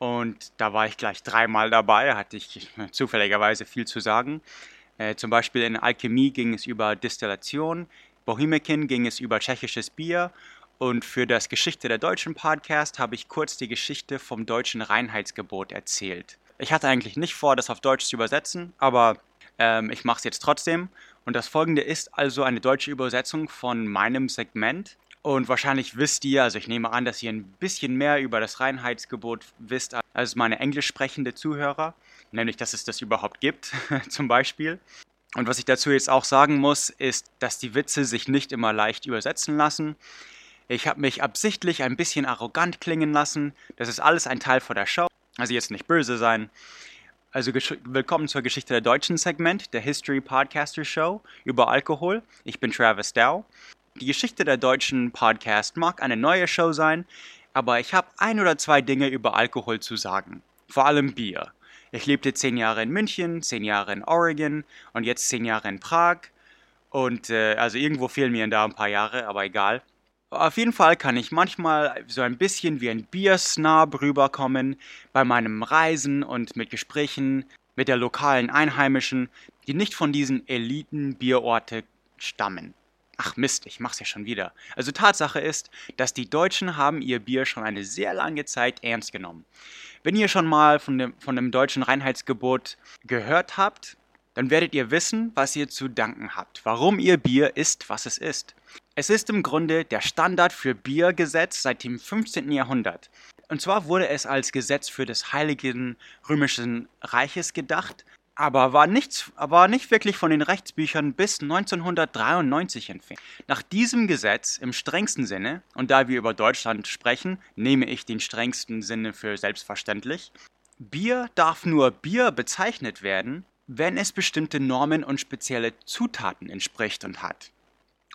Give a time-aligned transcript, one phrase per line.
[0.00, 4.40] und da war ich gleich dreimal dabei, hatte ich zufälligerweise viel zu sagen.
[4.96, 7.86] Äh, zum Beispiel in Alchemie ging es über Distillation,
[8.24, 10.32] Bohemican ging es über tschechisches Bier
[10.78, 15.70] und für das Geschichte der Deutschen Podcast habe ich kurz die Geschichte vom deutschen Reinheitsgebot
[15.70, 16.38] erzählt.
[16.58, 19.18] Ich hatte eigentlich nicht vor, das auf Deutsch zu übersetzen, aber
[19.58, 20.88] ähm, ich mache es jetzt trotzdem.
[21.26, 24.96] Und das folgende ist also eine deutsche Übersetzung von meinem Segment.
[25.22, 28.58] Und wahrscheinlich wisst ihr, also ich nehme an, dass ihr ein bisschen mehr über das
[28.60, 31.94] Reinheitsgebot wisst als meine englisch sprechende Zuhörer.
[32.32, 33.72] Nämlich, dass es das überhaupt gibt,
[34.08, 34.78] zum Beispiel.
[35.34, 38.72] Und was ich dazu jetzt auch sagen muss, ist, dass die Witze sich nicht immer
[38.72, 39.94] leicht übersetzen lassen.
[40.68, 43.52] Ich habe mich absichtlich ein bisschen arrogant klingen lassen.
[43.76, 45.06] Das ist alles ein Teil von der Show.
[45.36, 46.48] Also jetzt nicht böse sein.
[47.32, 52.22] Also willkommen zur Geschichte der deutschen Segment der History Podcaster Show über Alkohol.
[52.44, 53.44] Ich bin Travis Dow.
[53.96, 57.04] Die Geschichte der deutschen Podcast mag eine neue Show sein,
[57.52, 60.42] aber ich habe ein oder zwei Dinge über Alkohol zu sagen.
[60.68, 61.52] Vor allem Bier.
[61.90, 65.80] Ich lebte zehn Jahre in München, zehn Jahre in Oregon und jetzt zehn Jahre in
[65.80, 66.18] Prag.
[66.90, 69.82] Und äh, also irgendwo fehlen mir da ein paar Jahre, aber egal.
[70.30, 74.76] Auf jeden Fall kann ich manchmal so ein bisschen wie ein Biersnab rüberkommen
[75.12, 77.44] bei meinem Reisen und mit Gesprächen
[77.74, 79.28] mit der lokalen Einheimischen,
[79.66, 81.82] die nicht von diesen Eliten-Bierorte
[82.16, 82.74] stammen.
[83.22, 84.54] Ach Mist, ich mach's ja schon wieder.
[84.76, 89.12] Also Tatsache ist, dass die Deutschen haben ihr Bier schon eine sehr lange Zeit ernst
[89.12, 89.44] genommen.
[90.02, 93.98] Wenn ihr schon mal von dem, von dem deutschen Reinheitsgebot gehört habt,
[94.32, 98.16] dann werdet ihr wissen, was ihr zu danken habt, warum ihr Bier ist, was es
[98.16, 98.54] ist.
[98.94, 102.50] Es ist im Grunde der Standard für Biergesetz seit dem 15.
[102.50, 103.10] Jahrhundert.
[103.50, 108.06] Und zwar wurde es als Gesetz für des Heiligen Römischen Reiches gedacht,
[108.40, 113.20] aber war, nichts, war nicht wirklich von den Rechtsbüchern bis 1993 entfernt.
[113.46, 118.18] Nach diesem Gesetz im strengsten Sinne, und da wir über Deutschland sprechen, nehme ich den
[118.18, 120.32] strengsten Sinne für selbstverständlich,
[120.78, 127.22] Bier darf nur Bier bezeichnet werden, wenn es bestimmte Normen und spezielle Zutaten entspricht und
[127.22, 127.50] hat.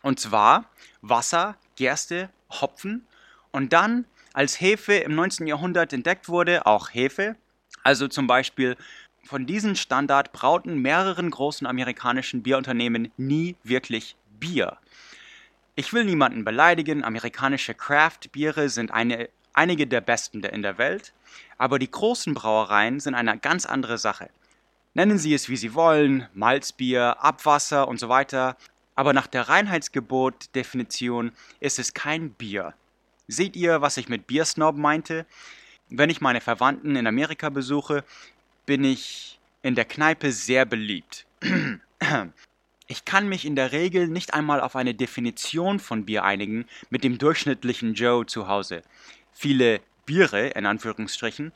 [0.01, 0.65] Und zwar
[1.01, 3.05] Wasser, Gerste, Hopfen
[3.51, 5.45] und dann, als Hefe im 19.
[5.45, 7.35] Jahrhundert entdeckt wurde, auch Hefe,
[7.83, 8.75] also zum Beispiel
[9.25, 14.77] von diesem Standard brauten mehreren großen amerikanischen Bierunternehmen nie wirklich Bier.
[15.75, 21.13] Ich will niemanden beleidigen, amerikanische Craft-Biere sind eine, einige der besten in der Welt,
[21.57, 24.29] aber die großen Brauereien sind eine ganz andere Sache.
[24.93, 28.55] Nennen Sie es wie Sie wollen, Malzbier, Abwasser und so weiter,
[28.93, 32.73] aber nach der Reinheitsgebot-Definition ist es kein Bier.
[33.27, 35.25] Seht ihr, was ich mit Biersnob meinte?
[35.89, 38.03] Wenn ich meine Verwandten in Amerika besuche,
[38.65, 41.25] bin ich in der Kneipe sehr beliebt.
[42.87, 47.03] Ich kann mich in der Regel nicht einmal auf eine Definition von Bier einigen mit
[47.03, 48.83] dem durchschnittlichen Joe zu Hause.
[49.33, 51.51] Viele Biere, in Anführungsstrichen,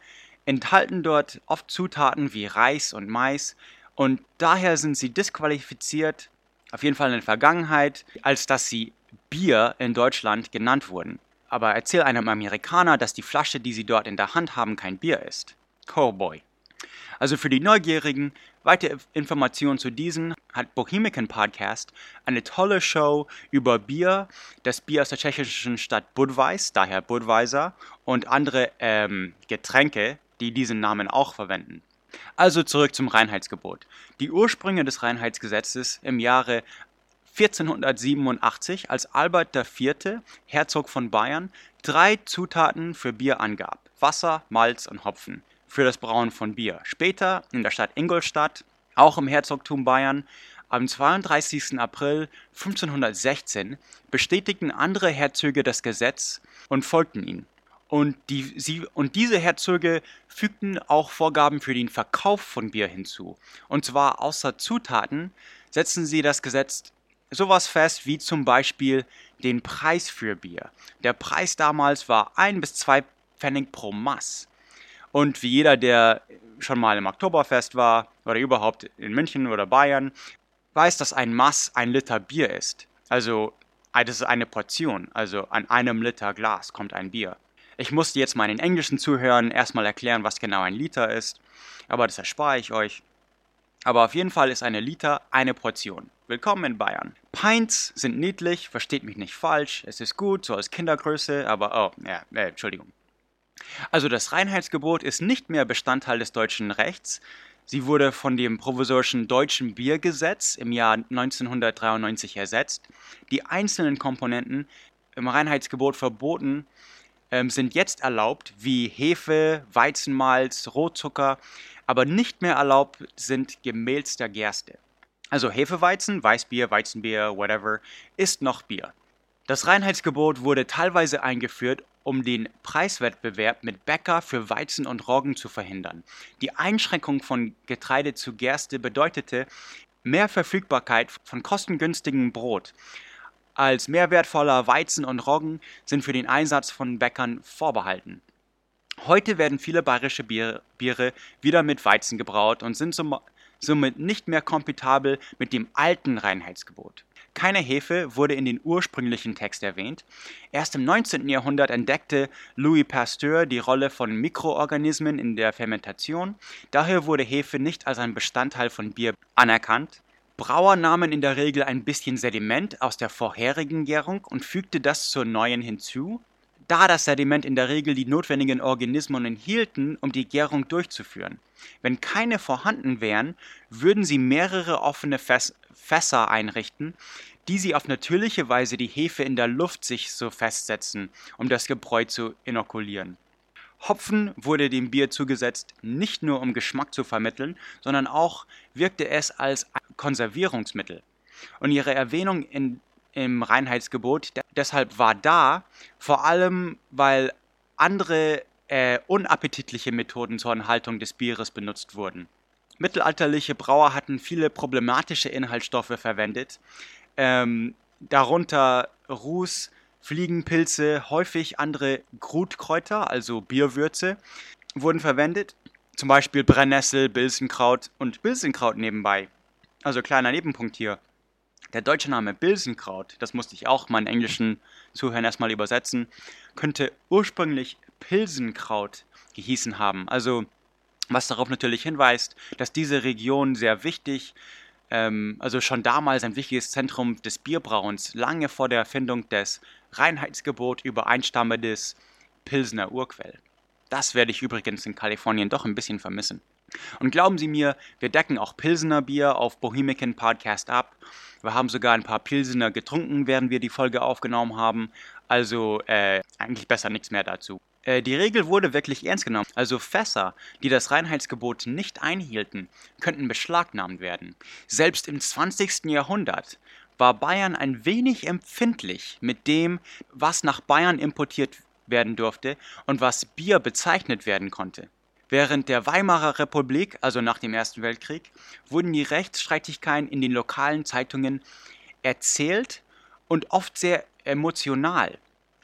[0.46, 3.56] enthalten dort oft Zutaten wie Reis und Mais
[3.94, 6.32] und daher sind sie disqualifiziert,
[6.72, 8.92] auf jeden Fall in der Vergangenheit, als dass sie
[9.30, 11.20] Bier in Deutschland genannt wurden.
[11.48, 14.98] Aber erzähl einem Amerikaner, dass die Flasche, die sie dort in der Hand haben, kein
[14.98, 15.56] Bier ist.
[15.96, 16.42] Oh boy.
[17.20, 18.31] Also für die Neugierigen,
[18.64, 21.92] weitere Informationen zu diesen hat Bohemican Podcast
[22.26, 24.30] eine tolle Show über Bier,
[24.64, 27.74] das Bier aus der tschechischen Stadt Budweis, daher Budweiser,
[28.06, 31.81] und andere ähm, Getränke, die diesen Namen auch verwenden.
[32.38, 33.86] Also zurück zum Reinheitsgebot.
[34.20, 36.64] Die Ursprünge des Reinheitsgesetzes im Jahre
[37.38, 41.52] 1487, als Albert IV., Herzog von Bayern,
[41.84, 46.81] drei Zutaten für Bier angab: Wasser, Malz und Hopfen für das Brauen von Bier.
[46.83, 50.27] Später in der Stadt Ingolstadt, auch im Herzogtum Bayern,
[50.68, 51.80] am 32.
[51.80, 53.77] April 1516
[54.12, 57.45] bestätigten andere Herzöge das Gesetz und folgten ihm.
[57.88, 63.38] Und, die, sie, und diese Herzöge fügten auch Vorgaben für den Verkauf von Bier hinzu.
[63.68, 65.31] Und zwar außer Zutaten
[65.71, 66.83] setzten sie das Gesetz
[67.31, 69.06] sowas fest wie zum Beispiel
[69.44, 70.69] den Preis für Bier.
[71.04, 73.04] Der Preis damals war ein bis zwei
[73.39, 74.49] Pfennig pro Maß.
[75.12, 76.22] Und wie jeder, der
[76.60, 80.12] schon mal im Oktoberfest war oder überhaupt in München oder Bayern,
[80.74, 82.88] weiß, dass ein Maß ein Liter Bier ist.
[83.08, 83.54] Also
[83.94, 87.38] das ist eine Portion, also an einem Liter Glas kommt ein Bier.
[87.78, 91.40] Ich musste jetzt meinen englischen Zuhörern erstmal erklären, was genau ein Liter ist,
[91.88, 93.02] aber das erspare ich euch.
[93.86, 96.10] Aber auf jeden Fall ist eine Liter eine Portion.
[96.28, 97.16] Willkommen in Bayern.
[97.32, 102.02] Pints sind niedlich, versteht mich nicht falsch, es ist gut, so als Kindergröße, aber oh,
[102.06, 102.92] ja, äh, Entschuldigung.
[103.92, 107.22] Also das Reinheitsgebot ist nicht mehr Bestandteil des deutschen Rechts.
[107.66, 112.88] Sie wurde von dem provisorischen Deutschen Biergesetz im Jahr 1993 ersetzt.
[113.32, 114.68] Die einzelnen Komponenten
[115.16, 116.66] im Reinheitsgebot verboten
[117.32, 121.38] ähm, sind jetzt erlaubt, wie Hefe, Weizenmalz, Rotzucker,
[121.86, 124.80] aber nicht mehr erlaubt sind gemehlster Gerste.
[125.30, 127.81] Also Hefeweizen, Weißbier, Weizenbier, whatever,
[128.18, 128.94] ist noch Bier.
[129.45, 135.50] Das Reinheitsgebot wurde teilweise eingeführt, um den Preiswettbewerb mit Bäcker für Weizen und Roggen zu
[135.50, 136.04] verhindern.
[136.42, 139.46] Die Einschränkung von Getreide zu Gerste bedeutete
[140.04, 142.74] mehr Verfügbarkeit von kostengünstigem Brot.
[143.54, 148.22] Als mehrwertvoller Weizen und Roggen sind für den Einsatz von Bäckern vorbehalten.
[149.06, 152.96] Heute werden viele bayerische Bier, Biere wieder mit Weizen gebraut und sind
[153.60, 157.06] somit nicht mehr kompetabel mit dem alten Reinheitsgebot.
[157.40, 160.04] Keine Hefe wurde in den ursprünglichen Text erwähnt.
[160.52, 161.30] Erst im 19.
[161.30, 166.36] Jahrhundert entdeckte Louis Pasteur die Rolle von Mikroorganismen in der Fermentation.
[166.72, 170.02] Daher wurde Hefe nicht als ein Bestandteil von Bier anerkannt.
[170.36, 175.10] Brauer nahmen in der Regel ein bisschen Sediment aus der vorherigen Gärung und fügte das
[175.10, 176.19] zur neuen hinzu,
[176.68, 181.40] da das Sediment in der Regel die notwendigen Organismen enthielten, um die Gärung durchzuführen.
[181.81, 183.36] Wenn keine vorhanden wären,
[183.69, 186.94] würden sie mehrere offene Fäs Fässer einrichten,
[187.48, 191.66] die sie auf natürliche Weise die Hefe in der Luft sich so festsetzen, um das
[191.66, 193.18] Gebräu zu inokulieren.
[193.88, 199.31] Hopfen wurde dem Bier zugesetzt, nicht nur um Geschmack zu vermitteln, sondern auch wirkte es
[199.31, 201.02] als Konservierungsmittel.
[201.59, 202.81] Und ihre Erwähnung in
[203.14, 205.64] im Reinheitsgebot deshalb war da,
[205.98, 207.33] vor allem weil
[207.76, 212.28] andere äh, unappetitliche Methoden zur Enthaltung des Bieres benutzt wurden.
[212.80, 216.59] Mittelalterliche Brauer hatten viele problematische Inhaltsstoffe verwendet,
[217.18, 219.69] ähm, darunter Ruß,
[220.02, 224.18] Fliegenpilze, häufig andere Grutkräuter, also Bierwürze,
[224.74, 225.56] wurden verwendet.
[225.98, 229.28] Zum Beispiel Brennnessel, Bilsenkraut und Bilsenkraut nebenbei.
[229.83, 231.00] Also kleiner Nebenpunkt hier.
[231.74, 234.59] Der deutsche Name Bilsenkraut, das musste ich auch meinen englischen
[234.94, 236.07] Zuhörern erstmal übersetzen,
[236.56, 239.04] könnte ursprünglich Pilsenkraut
[239.36, 240.07] gehießen haben.
[240.07, 240.45] Also
[241.09, 244.33] was darauf natürlich hinweist, dass diese Region sehr wichtig,
[244.92, 249.61] ähm, also schon damals ein wichtiges Zentrum des Bierbrauens, lange vor der Erfindung des
[249.92, 251.95] Reinheitsgebot übereinstammendes
[252.45, 253.39] Pilsner Urquell.
[253.89, 256.42] Das werde ich übrigens in Kalifornien doch ein bisschen vermissen.
[256.99, 260.95] Und glauben Sie mir, wir decken auch Pilsener Bier auf Bohemican Podcast ab.
[261.42, 264.92] Wir haben sogar ein paar Pilsener getrunken, während wir die Folge aufgenommen haben.
[265.28, 267.59] Also äh, eigentlich besser nichts mehr dazu.
[267.83, 269.48] Äh, die Regel wurde wirklich ernst genommen.
[269.56, 272.69] Also Fässer, die das Reinheitsgebot nicht einhielten,
[273.00, 274.36] könnten beschlagnahmt werden.
[274.68, 275.86] Selbst im 20.
[275.86, 276.59] Jahrhundert
[276.98, 279.80] war Bayern ein wenig empfindlich mit dem,
[280.12, 281.57] was nach Bayern importiert
[281.88, 284.90] werden durfte und was Bier bezeichnet werden konnte.
[285.30, 288.31] Während der Weimarer Republik, also nach dem Ersten Weltkrieg,
[288.68, 291.42] wurden die Rechtsstreitigkeiten in den lokalen Zeitungen
[292.02, 292.81] erzählt
[293.28, 295.18] und oft sehr emotional.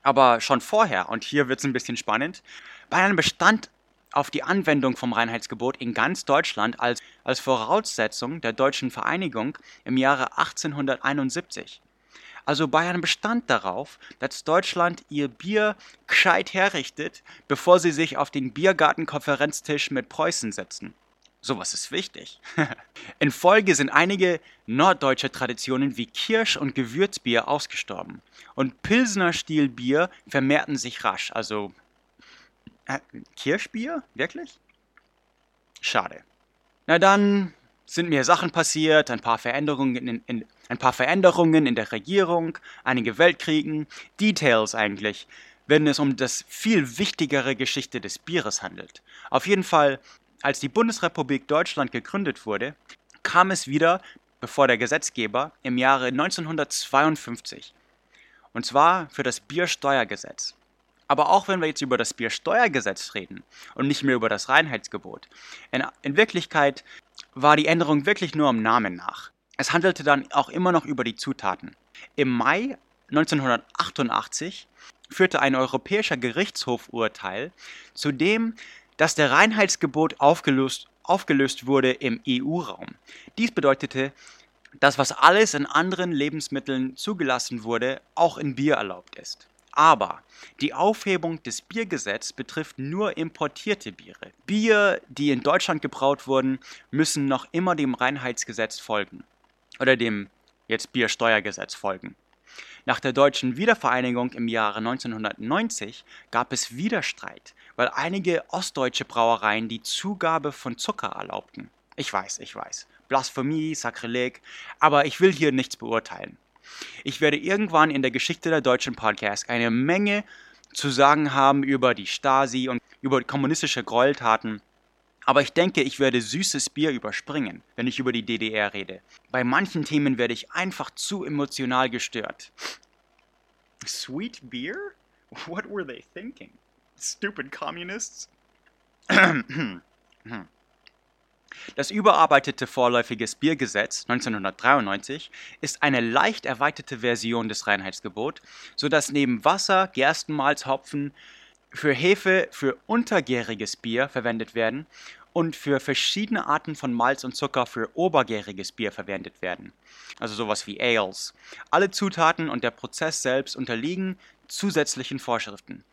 [0.05, 2.43] Aber schon vorher, und hier wird es ein bisschen spannend,
[2.91, 3.71] Bayern bestand
[4.11, 9.97] auf die Anwendung vom Reinheitsgebot in ganz Deutschland als, als Voraussetzung der deutschen Vereinigung im
[9.97, 11.81] Jahre 1871.
[12.45, 18.53] Also Bayern bestand darauf, dass Deutschland ihr Bier gescheit herrichtet, bevor sie sich auf den
[18.53, 20.93] Biergartenkonferenztisch mit Preußen setzen.
[21.45, 22.39] Sowas ist wichtig.
[23.19, 28.23] In Folge sind einige norddeutsche Traditionen wie Kirsch- und Gewürzbier ausgestorben.
[28.55, 31.31] Und Pilsner Stilbier vermehrten sich rasch.
[31.31, 31.71] Also
[32.85, 32.97] äh,
[33.35, 34.01] Kirschbier?
[34.15, 34.57] Wirklich?
[35.81, 36.23] Schade.
[36.87, 37.53] Na dann
[37.85, 42.57] sind mir Sachen passiert, ein paar Veränderungen in, in, ein paar Veränderungen in der Regierung,
[42.83, 43.85] einige Weltkriegen,
[44.19, 45.27] Details eigentlich,
[45.67, 49.03] wenn es um das viel wichtigere Geschichte des Bieres handelt.
[49.29, 49.99] Auf jeden Fall,
[50.45, 52.75] als die Bundesrepublik Deutschland gegründet wurde,
[53.23, 53.99] kam es wieder,
[54.39, 57.73] bevor der Gesetzgeber, im Jahre 1952.
[58.53, 60.53] Und zwar für das Biersteuergesetz.
[61.07, 63.41] Aber auch wenn wir jetzt über das Biersteuergesetz reden
[63.73, 65.27] und nicht mehr über das Reinheitsgebot,
[65.71, 66.83] in, in Wirklichkeit
[67.33, 69.31] war die Änderung wirklich nur am Namen nach.
[69.57, 71.75] Es handelte dann auch immer noch über die Zutaten.
[72.15, 72.77] Im Mai
[73.09, 74.67] 1988
[75.09, 77.51] führte ein europäischer Gerichtshof Urteil,
[77.95, 78.53] zu dem,
[78.97, 82.95] dass der Reinheitsgebot aufgelöst, aufgelöst wurde im EU-Raum.
[83.37, 84.11] Dies bedeutete,
[84.79, 89.47] dass was alles in anderen Lebensmitteln zugelassen wurde, auch in Bier erlaubt ist.
[89.71, 90.21] Aber
[90.61, 94.31] die Aufhebung des Biergesetzes betrifft nur importierte Biere.
[94.45, 96.59] Bier, die in Deutschland gebraut wurden,
[96.91, 99.23] müssen noch immer dem Reinheitsgesetz folgen
[99.79, 100.29] oder dem
[100.67, 102.15] jetzt Biersteuergesetz folgen.
[102.85, 109.81] Nach der deutschen Wiedervereinigung im Jahre 1990 gab es Widerstreit, weil einige ostdeutsche Brauereien die
[109.81, 111.69] Zugabe von Zucker erlaubten.
[111.95, 112.87] Ich weiß, ich weiß.
[113.07, 114.41] Blasphemie, Sakrileg,
[114.79, 116.37] aber ich will hier nichts beurteilen.
[117.03, 120.23] Ich werde irgendwann in der Geschichte der deutschen Podcast eine Menge
[120.73, 124.61] zu sagen haben über die Stasi und über kommunistische Gräueltaten
[125.25, 129.01] aber ich denke, ich werde süßes Bier überspringen, wenn ich über die DDR rede.
[129.31, 132.51] Bei manchen Themen werde ich einfach zu emotional gestört.
[133.85, 134.75] Sweet beer?
[135.47, 136.51] What were they thinking?
[136.99, 138.29] Stupid communists?
[141.75, 148.41] Das überarbeitete vorläufiges Biergesetz 1993 ist eine leicht erweiterte Version des Reinheitsgebots,
[148.75, 151.13] sodass neben Wasser, Gerstenmalz, Hopfen,
[151.75, 154.85] für Hefe für untergäriges Bier verwendet werden
[155.33, 159.73] und für verschiedene Arten von Malz und Zucker für obergäriges Bier verwendet werden.
[160.19, 161.33] Also sowas wie Ales.
[161.71, 164.17] Alle Zutaten und der Prozess selbst unterliegen
[164.47, 165.83] zusätzlichen Vorschriften.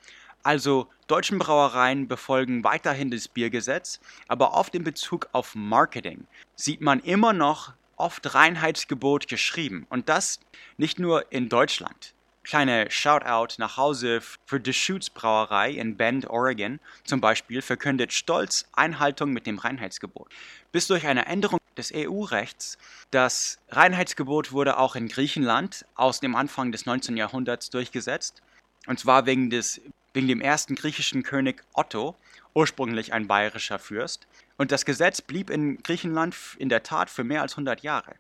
[0.45, 7.01] Also deutschen Brauereien befolgen weiterhin das Biergesetz, aber oft in Bezug auf Marketing sieht man
[7.01, 9.87] immer noch oft Reinheitsgebot geschrieben.
[9.89, 10.41] Und das
[10.77, 12.15] nicht nur in Deutschland.
[12.45, 19.33] Kleine Shoutout nach Hause für Deschutes Brauerei in Bend, Oregon zum Beispiel verkündet stolz Einhaltung
[19.33, 20.29] mit dem Reinheitsgebot.
[20.73, 22.79] Bis durch eine Änderung des EU-Rechts,
[23.13, 27.17] das Reinheitsgebot wurde auch in Griechenland aus dem Anfang des 19.
[27.17, 28.43] Jahrhunderts durchgesetzt.
[28.89, 29.81] Und zwar wegen, des,
[30.13, 32.17] wegen dem ersten griechischen König Otto
[32.55, 34.27] ursprünglich ein bayerischer Fürst.
[34.59, 38.15] Und das Gesetz blieb in Griechenland in der Tat für mehr als 100 Jahre.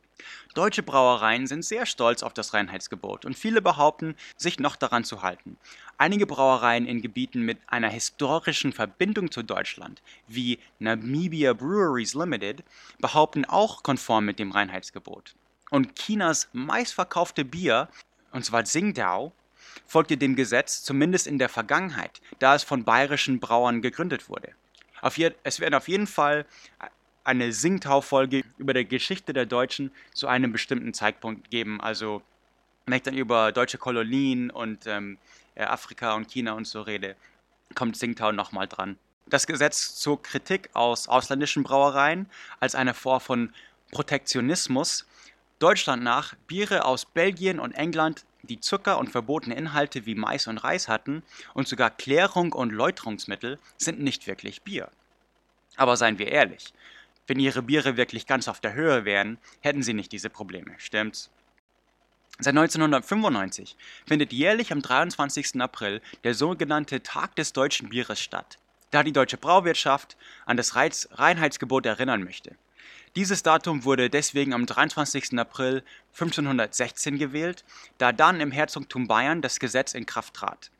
[0.54, 5.23] Deutsche Brauereien sind sehr stolz auf das Reinheitsgebot und viele behaupten, sich noch daran zu
[5.23, 5.57] halten.
[5.97, 12.64] Einige Brauereien in Gebieten mit einer historischen Verbindung zu Deutschland, wie Namibia Breweries Limited,
[12.99, 15.35] behaupten auch konform mit dem Reinheitsgebot.
[15.71, 17.88] Und Chinas meistverkaufte Bier,
[18.33, 19.33] und zwar Tsingtao,
[19.87, 24.52] folgte dem Gesetz zumindest in der Vergangenheit, da es von bayerischen Brauern gegründet wurde.
[25.16, 26.47] Je, es werden auf jeden Fall
[27.25, 31.81] eine Singtau-Folge über die Geschichte der Deutschen zu einem bestimmten Zeitpunkt geben.
[31.81, 32.23] Also,
[32.87, 35.19] wenn ich dann über deutsche Kolonien und ähm,
[35.55, 37.17] äh, Afrika und China und so rede,
[37.75, 38.99] kommt Singtau nochmal dran.
[39.26, 42.29] Das Gesetz zog Kritik aus ausländischen Brauereien
[42.61, 43.55] als eine Form von
[43.93, 45.07] Protektionismus
[45.62, 50.59] Deutschland nach, Biere aus Belgien und England, die Zucker und verbotene Inhalte wie Mais und
[50.59, 51.23] Reis hatten
[51.55, 54.91] und sogar Klärung und Läuterungsmittel, sind nicht wirklich Bier.
[55.76, 56.75] Aber seien wir ehrlich,
[57.26, 61.31] wenn ihre Biere wirklich ganz auf der Höhe wären, hätten sie nicht diese Probleme, stimmt's?
[62.38, 63.76] Seit 1995
[64.07, 65.61] findet jährlich am 23.
[65.61, 68.59] April der sogenannte Tag des deutschen Bieres statt,
[68.91, 72.57] da die deutsche Brauwirtschaft an das Reinheitsgebot erinnern möchte.
[73.14, 75.38] Dieses Datum wurde deswegen am 23.
[75.38, 77.64] April 1516 gewählt,
[77.99, 80.71] da dann im Herzogtum Bayern das Gesetz in Kraft trat.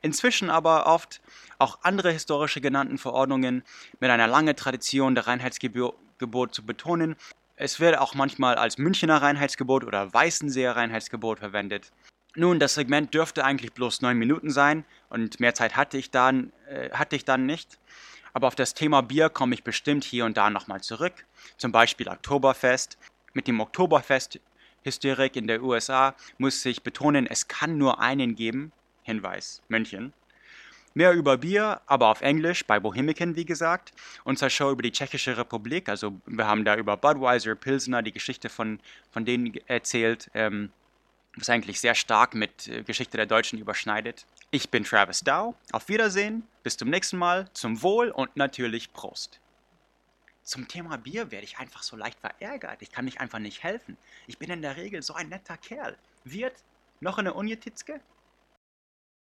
[0.00, 1.20] Inzwischen aber oft
[1.58, 3.64] auch andere historische genannten Verordnungen
[4.00, 7.16] mit einer langen Tradition der Reinheitsgebot zu betonen.
[7.56, 11.90] Es wird auch manchmal als Münchener Reinheitsgebot oder Weißenseer Reinheitsgebot verwendet.
[12.36, 16.52] Nun, das Segment dürfte eigentlich bloß neun Minuten sein und mehr Zeit hatte ich dann,
[16.68, 17.78] äh, hatte ich dann nicht.
[18.32, 21.26] Aber auf das Thema Bier komme ich bestimmt hier und da nochmal zurück.
[21.56, 22.96] Zum Beispiel Oktoberfest.
[23.32, 28.72] Mit dem Oktoberfest-Hysterik in der USA muss ich betonen, es kann nur einen geben.
[29.08, 30.12] Hinweis, München.
[30.92, 33.92] Mehr über Bier, aber auf Englisch, bei Bohemican, wie gesagt.
[34.24, 38.50] Unsere Show über die Tschechische Republik, also wir haben da über Budweiser, Pilsner, die Geschichte
[38.50, 40.70] von, von denen erzählt, ähm,
[41.36, 44.26] was eigentlich sehr stark mit äh, Geschichte der Deutschen überschneidet.
[44.50, 49.40] Ich bin Travis Dow, auf Wiedersehen, bis zum nächsten Mal, zum Wohl und natürlich Prost.
[50.42, 52.82] Zum Thema Bier werde ich einfach so leicht verärgert.
[52.82, 53.96] Ich kann mich einfach nicht helfen.
[54.26, 55.96] Ich bin in der Regel so ein netter Kerl.
[56.24, 56.54] Wird
[57.00, 58.00] noch eine Unjetitzke?